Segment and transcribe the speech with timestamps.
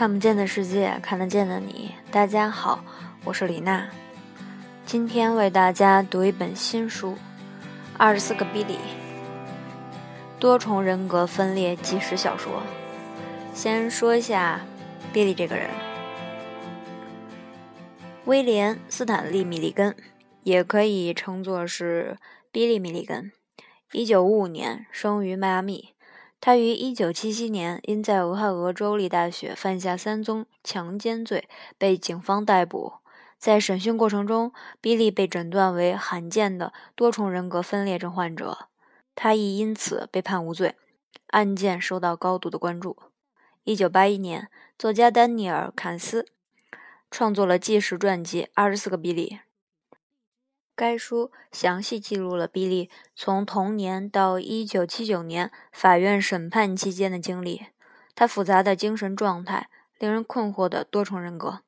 [0.00, 1.90] 看不见的世界，看得见的你。
[2.10, 2.82] 大家好，
[3.22, 3.86] 我是李娜，
[4.86, 7.12] 今天为大家读一本新书
[7.98, 8.78] 《二十四个比利：
[10.38, 12.62] 多重人格分裂纪实小说》。
[13.54, 14.62] 先说一下
[15.12, 15.68] 比利这个人，
[18.24, 19.94] 威廉·斯坦利·米利根，
[20.44, 22.16] 也可以称作是
[22.50, 23.32] 比利·米利根，
[23.92, 25.90] 一九五五年生于迈阿密。
[26.40, 32.94] 他于1977年因在俄亥俄州立大学犯下三宗强奸罪被警方逮捕。
[33.36, 38.68] 在审讯过程中，比利被诊断为罕见的多重人格分裂症患者，
[39.14, 40.76] 他亦因此被判无罪。
[41.28, 42.96] 案件受到高度的关注。
[43.64, 46.26] 1981年，作家丹尼尔·坎斯
[47.10, 49.38] 创作了纪实传记《二十四个比利》。
[50.80, 57.66] 该书详细记录了比利从童年到1979年法院审判期间的经历，
[58.14, 61.60] 他复杂的精神状态，令人困惑的多重人格。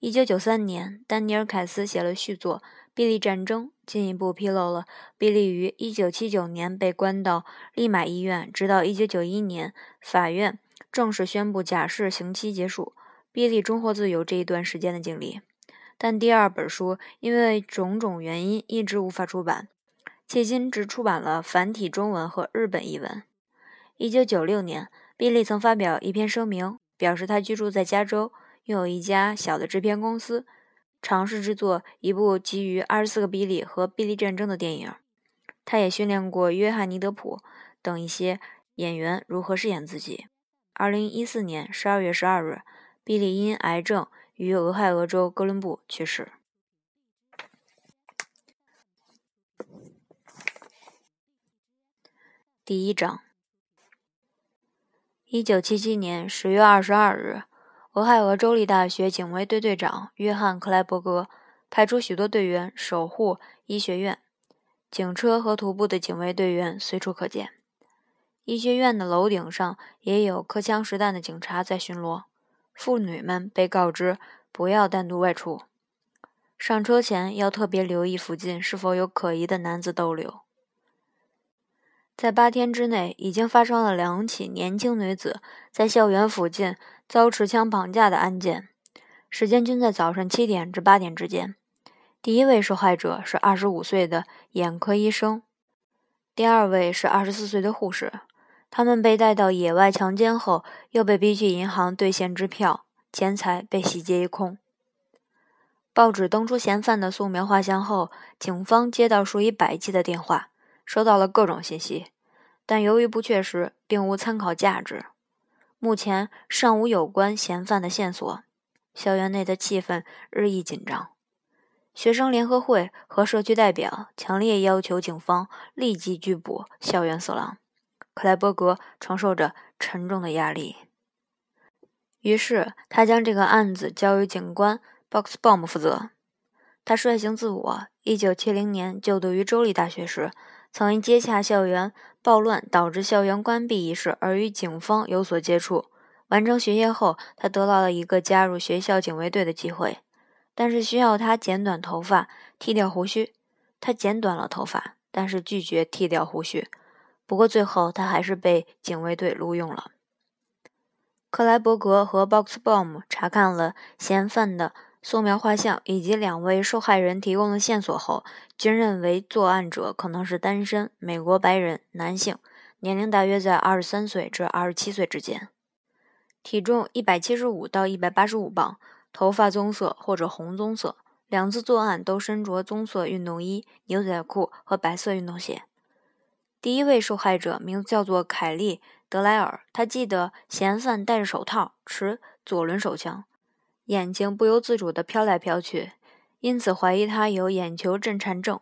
[0.00, 2.58] 1993年，丹尼尔·凯斯写了续作
[2.94, 4.84] 《比利战争》，进一步披露了
[5.18, 7.44] 比利于1979年被关到
[7.74, 10.56] 利马医院，直到1991年法院
[10.92, 12.92] 正式宣布假释刑期结束，
[13.32, 15.40] 比利终获自由这一段时间的经历。
[15.98, 19.68] 但第二本书因为种种原因一直无法出版，
[20.28, 23.22] 迄今只出版了繁体中文和日本译文。
[23.96, 28.30] 一九九六年，比利曾发表一篇声明，表示他居住在加州，
[28.64, 30.44] 拥有一家小的制片公司，
[31.00, 34.92] 尝试制作一部基于二十四个比利和比利战争的电影。
[35.64, 37.40] 他也训练过约翰尼·德普
[37.80, 38.38] 等一些
[38.74, 40.26] 演员如何饰演自己。
[40.74, 42.60] 二零一四年十二月十二日，
[43.02, 44.06] 比利因癌症。
[44.36, 46.30] 于俄亥俄州哥伦布去世。
[52.66, 53.20] 第一章：
[55.24, 57.44] 一九七七年十月二十二日，
[57.92, 61.30] 俄亥俄州立大学警卫队队长约翰·克莱伯格
[61.70, 64.18] 派出许多队员守护医学院，
[64.90, 67.52] 警车和徒步的警卫队员随处可见。
[68.44, 72.24] 医学院的楼顶上也有荷枪实弹的警察在巡逻。
[72.76, 74.18] 妇女们被告知
[74.52, 75.62] 不要单独外出，
[76.58, 80.40] 上车前要特别留意附近是否有可疑的男子逗留。
[82.16, 86.76] 在八天之内，已经发生了两起年轻女子在校园附近
[87.08, 88.68] 遭持枪绑架的案件，
[89.28, 91.56] 时间均在早上七点至八点之间。
[92.22, 95.42] 第一位受害者是二十五岁的眼科医生，
[96.34, 98.12] 第二位是二十四岁的护士。
[98.70, 104.58] 他们被带到野外强奸后，又被逼去银行兑现支票，钱财被洗劫一空。
[105.92, 110.50] 报纸登出嫌犯的素描画像后，警方接到数以百计的电话，
[110.84, 112.06] 收到了各种信息，
[112.66, 115.06] 但由于不确实，并无参考价值。
[115.78, 118.42] 目前尚无有关嫌犯的线索。
[118.92, 121.08] 校园内的气氛日益紧张，
[121.94, 127.58] 学生联合会和社区代表强烈要求警方立即拘捕校园色狼。
[128.16, 130.76] 克莱伯格承受着沉重的压力，
[132.22, 136.08] 于是他将这个案子交由警官 Boxbaum 负责。
[136.82, 137.86] 他率性自我。
[138.04, 140.30] 1970年就读于州立大学时，
[140.72, 145.90] 曾因接洽校园暴乱导致校园关闭一事而与警方有所接触。
[146.28, 149.98] 完成学业后，他得到了一个加入学校警卫队的机会，
[150.54, 153.34] 但是需要他剪短头发、剃掉胡须。
[153.78, 156.66] 他剪短了头发，但是拒绝剃掉胡须。
[157.26, 159.90] 不过最后，他还是被警卫队录用了。
[161.30, 164.72] 克莱伯格和 Boxbaum 查看了嫌犯的
[165.02, 168.24] 素描画像以及两位受害人提供的线索后，
[168.56, 172.38] 均认为作案者可能是单身美国白人男性，
[172.78, 175.48] 年龄大约在二十三岁至二十七岁之间，
[176.42, 178.78] 体重一百七十五到一百八十五磅，
[179.12, 180.96] 头发棕色或者红棕色。
[181.28, 185.64] 两次作案都身着棕色运动衣、牛仔裤和白色运动鞋。
[186.62, 188.76] 第一位受害者名字叫做凯利·
[189.08, 193.24] 德莱尔，他记得嫌犯戴着手套，持左轮手枪，
[193.84, 195.92] 眼睛不由自主地飘来飘去，
[196.40, 198.60] 因此怀疑他有眼球震颤症。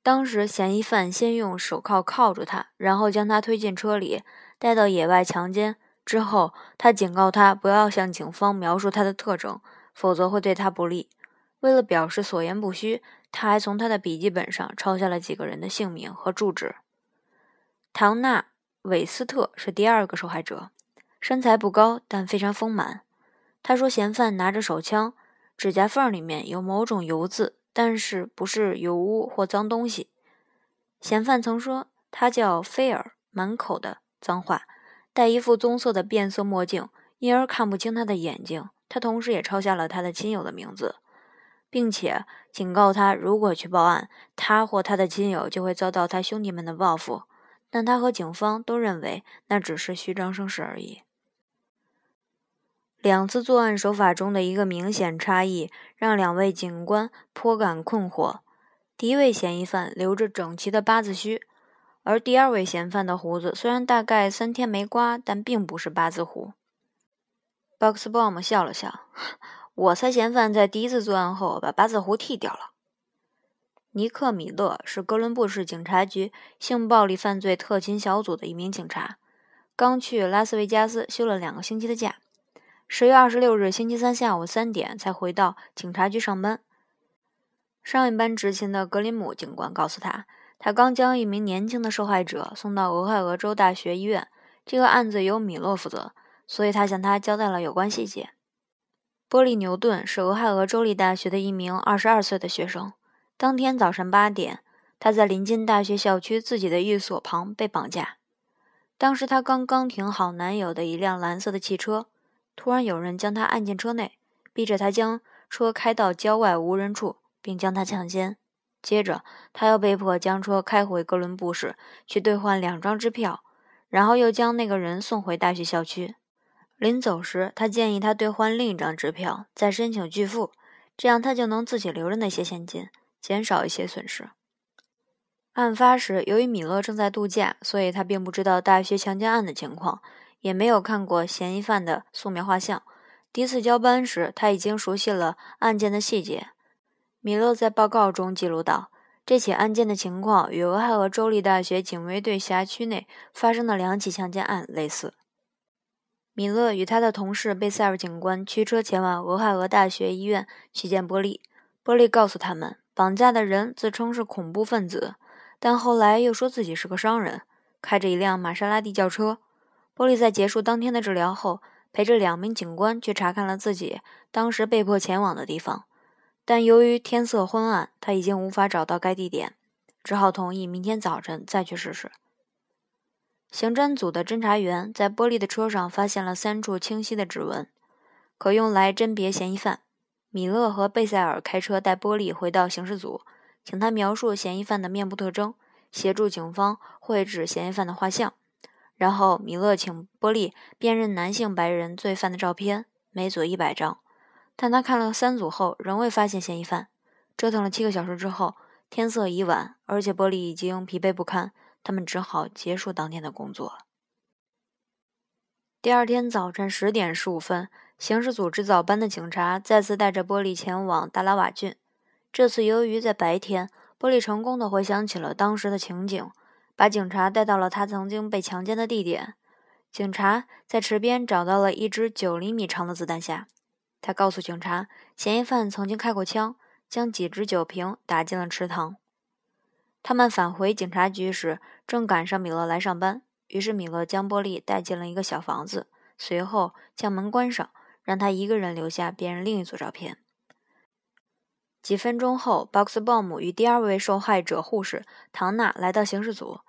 [0.00, 4.22] 当时嫌疑犯先用手铐铐住他，然后将他推进车里，
[4.58, 5.76] 带到野外强奸。
[6.06, 9.60] 之后，他警告他不要向警方描述他的特征，
[9.92, 11.10] 否则会对他不利。
[11.60, 13.02] 为了表示所言不虚，
[13.32, 16.76] 他还从他的笔记本上抄下了几个人的姓名和住址。
[18.00, 18.42] 唐纳·
[18.82, 20.70] 韦斯特是第二个受害者，
[21.20, 23.00] 身材不高，但非常丰满。
[23.60, 25.14] 他说，嫌犯拿着手枪，
[25.56, 30.10] 指甲缝里面有某种油渍，但是不是油污或脏东西。
[31.00, 34.62] 嫌犯曾说他叫菲尔，满口的脏话，
[35.12, 38.68] 戴一副棕色的变色墨镜，因而看不清他的眼睛。
[38.88, 40.94] 他同时也抄下了他的亲友的名字，
[41.68, 47.24] 并且警告他，如果去报案，他或他的亲友就会遭到他兄弟们的报复。
[47.70, 51.02] 但他和警方都认为那只是虚张声势而已。
[53.00, 58.40] 两次作案手法中的一个明显差异，让两位警官颇感困惑。
[58.96, 61.40] 第一位嫌疑犯留着整齐的八字须，
[62.02, 66.52] 而第二位嫌犯的胡子虽然大概三天没刮，但并不是八字胡。
[67.78, 69.06] Boxbomb 笑了笑
[69.74, 72.72] ：“我猜嫌犯在第一次作案后把八字胡剃掉了。”
[73.98, 79.18] 尼克·米勒是哥伦布市警察局性暴力犯罪特勤小组的一名警察，
[79.74, 82.14] 刚去拉斯维加斯休了两个星期的假。
[82.86, 86.60] 十月二十六日星期三下午三点才回到警察局上班。
[87.82, 90.26] 上一班执勤的格林姆警官告诉他，
[90.60, 94.28] 他刚将一名年轻的受害者送到俄亥俄州大学医院。
[94.64, 96.12] 这个案子由米勒负责，
[96.46, 98.30] 所以他向他交代了有关细节。
[99.28, 102.92] 波利·牛顿是俄亥俄州立大学的一名二十二岁的学生。
[103.38, 104.58] 当天早上八点，
[105.00, 108.18] 他在临近大学校区自己的寓所旁被绑架。
[108.98, 112.08] 当时他刚刚停好男友的一辆蓝色的汽车，
[112.54, 114.18] 突然有人将他按进车内，
[114.52, 117.16] 逼着他将车开到郊外无人处。
[117.40, 118.36] 并将他强奸，
[118.82, 119.24] 接着
[119.54, 121.76] 他又被迫将车开回哥伦布市
[122.06, 123.42] 去兑换两张支票，
[123.88, 126.16] 然后又将那个人送回大学校区。
[126.76, 130.50] 临走时，他建议他兑换另一张支票，再申请拒付，
[130.96, 132.88] 这样他就能自己留着那些现金，
[133.28, 134.30] 减少一些损失。
[135.52, 140.00] 案发时，由于米勒正在度假，所以他并不知道大学强奸案的情况，
[140.40, 142.82] 也没有看过嫌疑犯的素描画像。
[143.30, 146.48] 第一次交班时，他已经熟悉了案件的细节。
[147.20, 148.90] 米勒在报告中记录道
[149.26, 155.12] ：“这起案件的情况与俄亥俄州立大学警卫队辖区内发生的两起强奸案类似。”
[156.32, 161.42] 米勒与他的同事贝塞尔警官驱车前往俄亥俄大学医院去见波利。
[161.82, 165.14] 波利告诉他们，绑架的人自称是恐怖分子，
[165.60, 167.42] 但后来又说自己是个商人，
[167.80, 169.38] 开着一辆玛莎拉蒂轿车。
[169.94, 171.62] 波利在结束当天的治疗后，
[171.92, 174.00] 陪着两名警官去查看了自己
[174.32, 175.84] 当时被迫前往的地方。
[176.44, 179.54] 但由于天色昏暗，他已经无法找到该地点，
[180.02, 182.10] 只好同意明天早晨再去试试。
[183.52, 187.68] 刑侦组的侦查员在玻璃的车上发现了三处清晰的指纹，
[188.36, 189.82] 可用来甄别嫌疑犯。
[190.30, 193.22] 米勒和贝塞尔开车带玻璃回到刑事组，
[193.64, 195.54] 请他描述嫌疑犯的面部特征，
[195.90, 198.34] 协助警方绘制嫌疑犯的画像。
[198.96, 204.00] 然后，米勒请波利辨认男性白人罪犯的照片，每组一百张。
[204.56, 206.88] 但他看了三组后，仍未发现嫌疑犯。
[207.36, 208.56] 折腾了七个小时之后，
[208.90, 211.52] 天色已晚，而且玻璃已经疲惫不堪，
[211.84, 213.78] 他们只好结束当天的工作。
[215.80, 221.74] 第二天早晨十点十五分，刑事组织早班的警察再次带着玻璃前往达拉瓦郡。
[222.32, 223.68] 这次，由于在白天，
[223.98, 226.30] 玻璃成功的回想起了当时的情景，
[226.76, 229.34] 把警察带到了他曾经被强奸的地点。
[229.90, 233.44] 警察在池边找到了一支九厘米长的子弹匣。
[234.00, 234.86] 他告诉警察，
[235.16, 236.54] 嫌疑犯曾经开过枪，
[236.88, 238.96] 将几支酒瓶打进了池塘。
[240.02, 247.70] 他们返回警察局时，正赶上米勒来上班，于是米勒将波利带进了一个小房子，随后将门关上，
[248.08, 250.16] 让他一个人留下辨认另一组照片。
[251.82, 256.60] 几分钟后 box bom 与第二位受害者护士唐娜来到刑事组，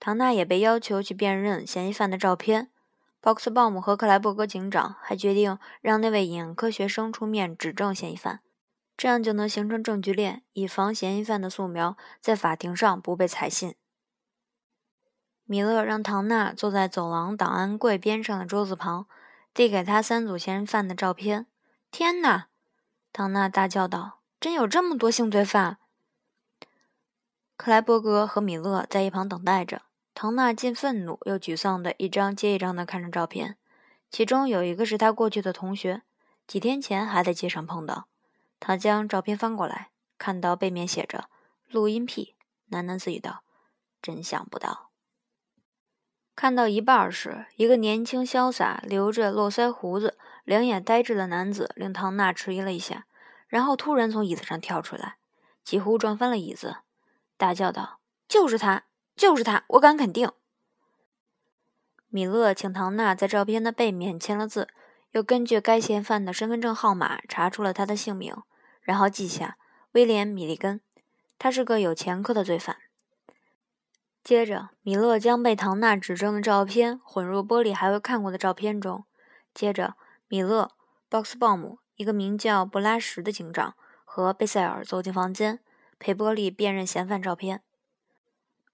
[0.00, 2.72] 唐娜也被要求去辨认嫌疑犯的照片。
[3.20, 8.40] 鲍克斯鲍姆和克莱伯格警长还决定让那位眼科学生出面指证嫌疑犯，
[8.96, 13.76] 这样就能形成证据链，以防嫌疑犯的素描在法庭上不被采信。
[15.44, 19.06] 米勒让唐娜坐在走廊档案柜边上的桌子旁，
[19.52, 21.46] 递给他三组嫌犯的照片。
[21.90, 22.48] 天哪！
[23.12, 25.78] 唐娜大叫道：“真有这么多性罪犯！”
[27.56, 29.82] 克莱伯格和米勒在一旁等待着。
[30.14, 33.56] 唐娜既愤怒又沮丧的一张接一张的看着照片，
[34.10, 36.02] 其中有一个是他过去的同学，
[36.46, 38.08] 几天前还在街上碰到。
[38.58, 41.30] 他将照片翻过来，看到背面写着
[41.68, 42.36] “录音癖”，
[42.70, 43.44] 喃喃自语道
[44.02, 44.89] ：“真想不到。”
[46.40, 53.04] 看到一半时，一个年轻潇洒、留着络腮胡子、两眼呆滞的男子令唐娜迟疑了一下，
[53.46, 55.16] 然后突然从椅子上跳出来，
[55.62, 56.76] 几乎撞翻了椅子，
[57.36, 60.32] 大叫道：“就是他！”就是他，我敢肯定。
[62.08, 64.68] 米勒请唐娜在照片的背面签了字，
[65.10, 68.34] 又根据该嫌犯的身份证号码查出了他的姓名，
[68.80, 69.58] 然后记下
[69.92, 70.80] 威廉·米利根，
[71.38, 72.78] 他是个有前科的罪犯。
[74.22, 79.04] 接着，米勒将被唐娜指证的照片混入玻璃还未看过的照片中，
[79.54, 79.94] 接着，
[80.28, 80.70] 米勒、
[81.08, 83.74] 鲍克斯鲍姆、一个名叫布拉什的警长
[84.04, 85.60] 和贝塞尔走进房间，
[85.98, 87.62] 陪波利辨认嫌犯照片。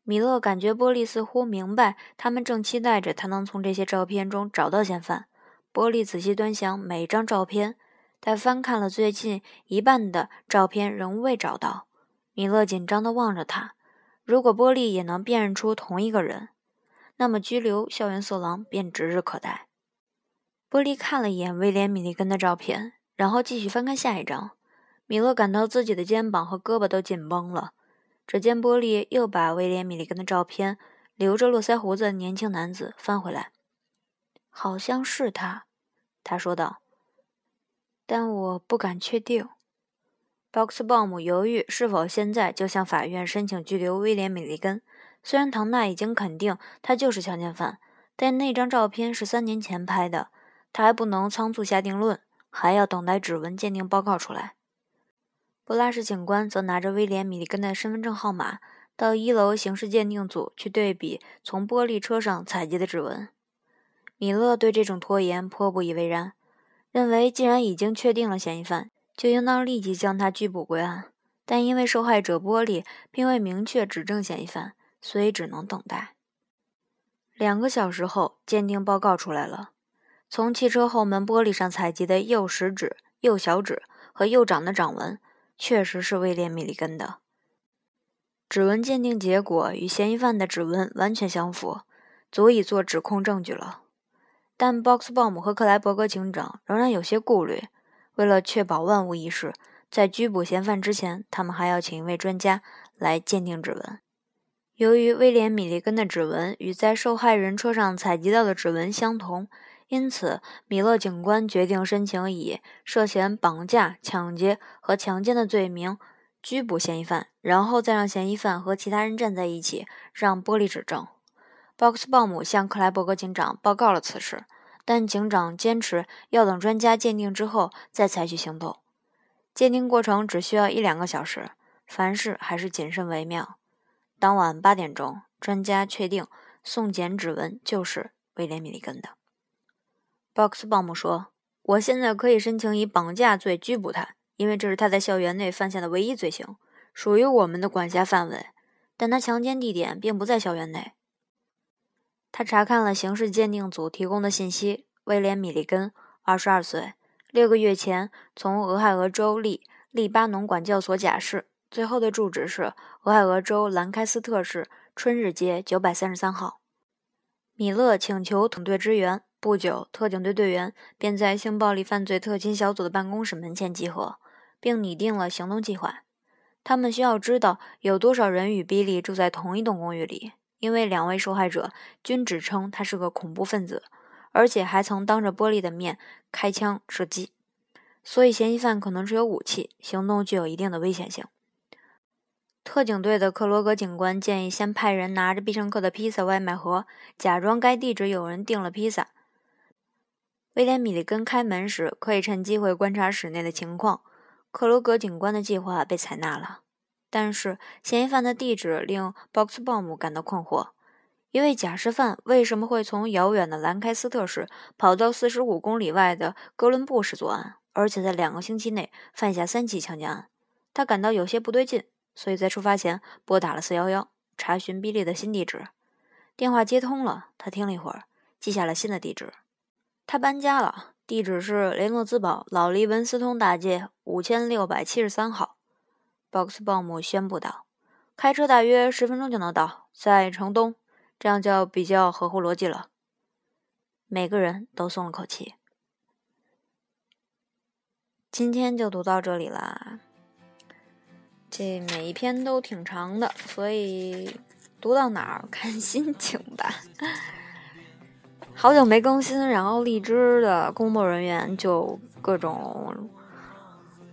[0.03, 5.27] 米勒感觉波利似乎明白，他们正期待着他能从这些照片中找到嫌犯。
[5.73, 7.77] 波利仔细端详每一张照片，
[8.19, 11.87] 但翻看了最近一半的照片仍未找到。
[12.35, 13.76] 米勒紧张地望着他。
[14.27, 16.49] 如果波利也能辨认出同一个人，
[17.17, 19.69] 那么拘留校园色狼便指日可待。
[20.69, 24.51] 波利看了一眼威廉·米利根的照片，然后继续翻看下一张。
[25.07, 27.71] 米勒感到自己的肩膀和胳膊都紧绷了。
[28.27, 30.77] 只见波利又把威廉·米利根的照片，
[31.15, 33.53] 留着络腮胡子的年轻男子翻回来。
[34.51, 35.67] 好像是他，
[36.25, 36.79] 他说道，
[38.05, 39.49] 但我不敢确定。
[40.57, 44.81] 鲍克斯鲍姆犹豫是否现在就向法院申请拘留威廉·米利根。
[45.23, 47.77] 虽然唐纳已经肯定他就是强奸犯，
[48.17, 50.29] 但那张照片是三年前拍的，
[50.73, 54.55] 他还不能仓促下定论，还要等待指纹鉴定报告出来。
[55.63, 58.61] 布拉什警官则拿着威廉·米利根的身份证号码，
[58.97, 63.29] 到一楼刑事鉴定组去对比从玻璃车上采集的指纹。
[64.17, 66.33] 米勒对这种拖延颇不以为然，
[66.91, 71.07] 认为既然已经确定了嫌疑犯，就应当立即将他拘捕归案。
[71.45, 76.15] 但因为受害者玻璃并未明确指证嫌疑犯，所以只能等待。
[77.35, 79.71] 两个小时后，鉴定报告出来了：
[80.29, 83.83] 从汽车后门玻璃上采集的右食指、右小指
[84.13, 85.19] 和右掌的掌纹。
[85.59, 87.17] 确实是威廉·米利根的
[88.47, 91.81] 指纹鉴定结果与嫌疑犯的指纹完全相符，
[92.31, 93.81] 足以做指控证据了。
[94.59, 97.69] 但鲍克斯鲍姆和克莱伯格警长仍然有些顾虑。
[98.17, 99.55] 为了确保万无一失，
[99.91, 102.61] 在拘捕嫌犯之前，他们还要请一位专家
[102.99, 103.99] 来鉴定指纹。
[104.75, 109.49] 由于威廉·米利根的指纹与在受害人车上采集到的指纹相同。
[109.89, 115.97] 因此，米勒警官决定申请以涉嫌绑架、抢劫和强奸的罪名
[116.43, 121.07] 拘捕嫌疑犯，然后再让嫌疑犯和其他人站在一起，让玻璃指证。
[121.77, 124.45] 鲍克斯鲍姆向克莱伯格警长报告了此事，
[124.87, 128.79] 但警长坚持要等专家鉴定之后再采取行动。
[129.53, 131.51] 鉴定过程只需要一两个小时，
[131.87, 133.59] 凡事还是谨慎为妙。
[134.19, 136.27] 当晚八点钟，专家确定
[136.63, 139.11] 送检指纹就是威廉·米利根的。
[140.33, 141.29] 鲍克斯鲍姆说
[141.63, 146.57] ：“我现在可以申请以绑架罪拘捕他，因为这是他在校园内犯下的唯一罪行，
[146.95, 148.47] 属于我们的管辖范围。
[148.97, 150.93] 但他强奸地点并不在校园内。”
[152.39, 155.91] 他查看了刑事鉴定组提供的信息：威廉·米利根，
[156.21, 156.93] 二十二岁，
[157.31, 162.75] 六个月前从俄亥俄州立利巴农管教所假释，最后的住址是
[163.05, 166.61] 俄亥俄州兰开斯特市春日街九百三十三号。
[167.55, 169.23] 米勒请求统队支援。
[169.41, 174.17] 不久，特警队队员便在性暴力犯罪特勤小组的办公室门前集合，
[174.61, 176.03] 并拟定了行动计划。
[176.63, 181.73] 他们需要知道有多少人与比利住在同一栋公寓里，因为两位受害者
[182.03, 183.83] 均指称他是个恐怖分子，
[184.33, 185.99] 而且还曾当着玻璃的面
[186.33, 187.31] 开枪射击，
[188.03, 191.25] 所以嫌疑犯可能持有武器，行动具有一定的危险性。
[192.65, 196.87] 特警队的克罗格警官建议先派人拿着必胜客的披萨外卖盒，
[197.17, 199.09] 假装该地址有人订了披萨。
[200.55, 204.01] 威廉·米利根开门时，可以趁机会观察室内的情况。
[204.51, 206.61] 克罗格警官的计划被采纳了，
[207.17, 210.73] 但是嫌疑犯的地址令鲍克斯鲍姆感到困惑：
[211.31, 214.47] 一位假释犯为什么会从遥远的兰开斯特市
[214.77, 220.29] 跑到四十五公里外的哥伦布市作案，而且在两个星期内犯下三起强奸案？
[220.75, 225.69] 他感到有些不对劲，所以在出发前拨打了四幺幺，查询比利的新地址。
[226.37, 228.03] 电话接通了，他听了一会儿，
[228.39, 229.33] 记下了新的地址。
[230.07, 235.56] 他搬家了，地址是雷诺兹堡老黎文斯通大街五千六百七十三号。
[236.31, 237.67] 鲍克斯鲍姆宣布道
[238.17, 240.75] ：“开车大约十分钟就能到，在城东，
[241.19, 242.89] 这样就比较合乎逻辑了。”
[244.09, 245.55] 每个人都松了口气。
[248.31, 249.99] 今天就读到这里啦。
[251.51, 254.39] 这每一篇都挺长的，所以
[254.81, 256.71] 读到哪儿看心情吧。
[258.55, 263.09] 好久没更新，然后荔枝的工作人员就各种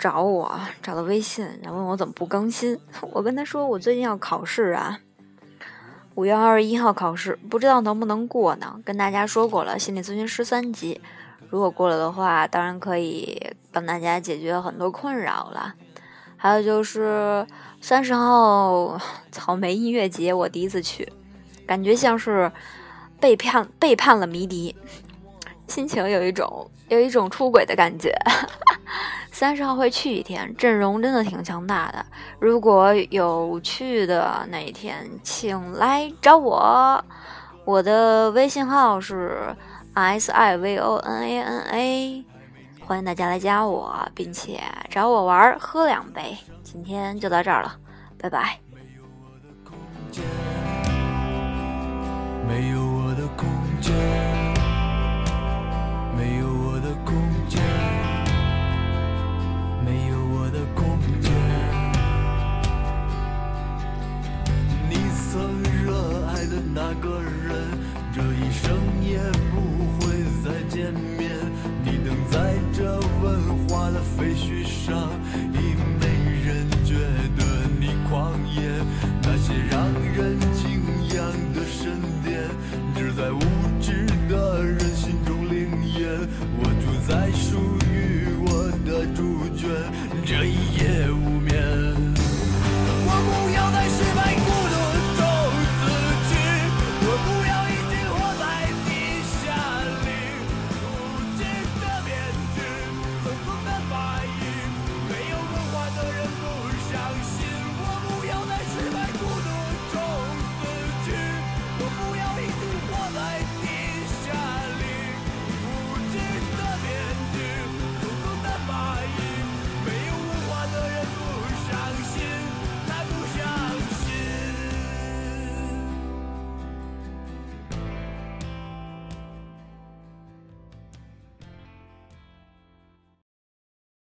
[0.03, 2.77] 找我，找到微信，然后问我怎么不更新。
[3.13, 4.99] 我跟他说，我最近要考试啊，
[6.15, 8.81] 五月二十一号考试，不知道能不能过呢。
[8.83, 10.99] 跟大家说过了，心理咨询师三级，
[11.49, 13.41] 如果过了的话，当然可以
[13.71, 15.73] 帮大家解决很多困扰了。
[16.35, 17.47] 还有就是
[17.79, 18.99] 三十号
[19.31, 21.09] 草莓音乐节，我第一次去，
[21.65, 22.51] 感觉像是。
[23.19, 24.75] 背叛背叛了迷笛，
[25.73, 28.15] 心情有一种有一种出轨的感觉。
[29.33, 32.05] 三十号会去一天，阵容真的挺强大的。
[32.37, 37.03] 如果有去的那一天，请来找我。
[37.65, 39.35] 我的微信号是
[39.95, 42.25] s i v o n a n a，
[42.85, 44.61] 欢迎大家来加我，并且
[44.91, 46.37] 找我玩，喝两杯。
[46.61, 47.75] 今天就到这儿了，
[48.19, 48.59] 拜拜。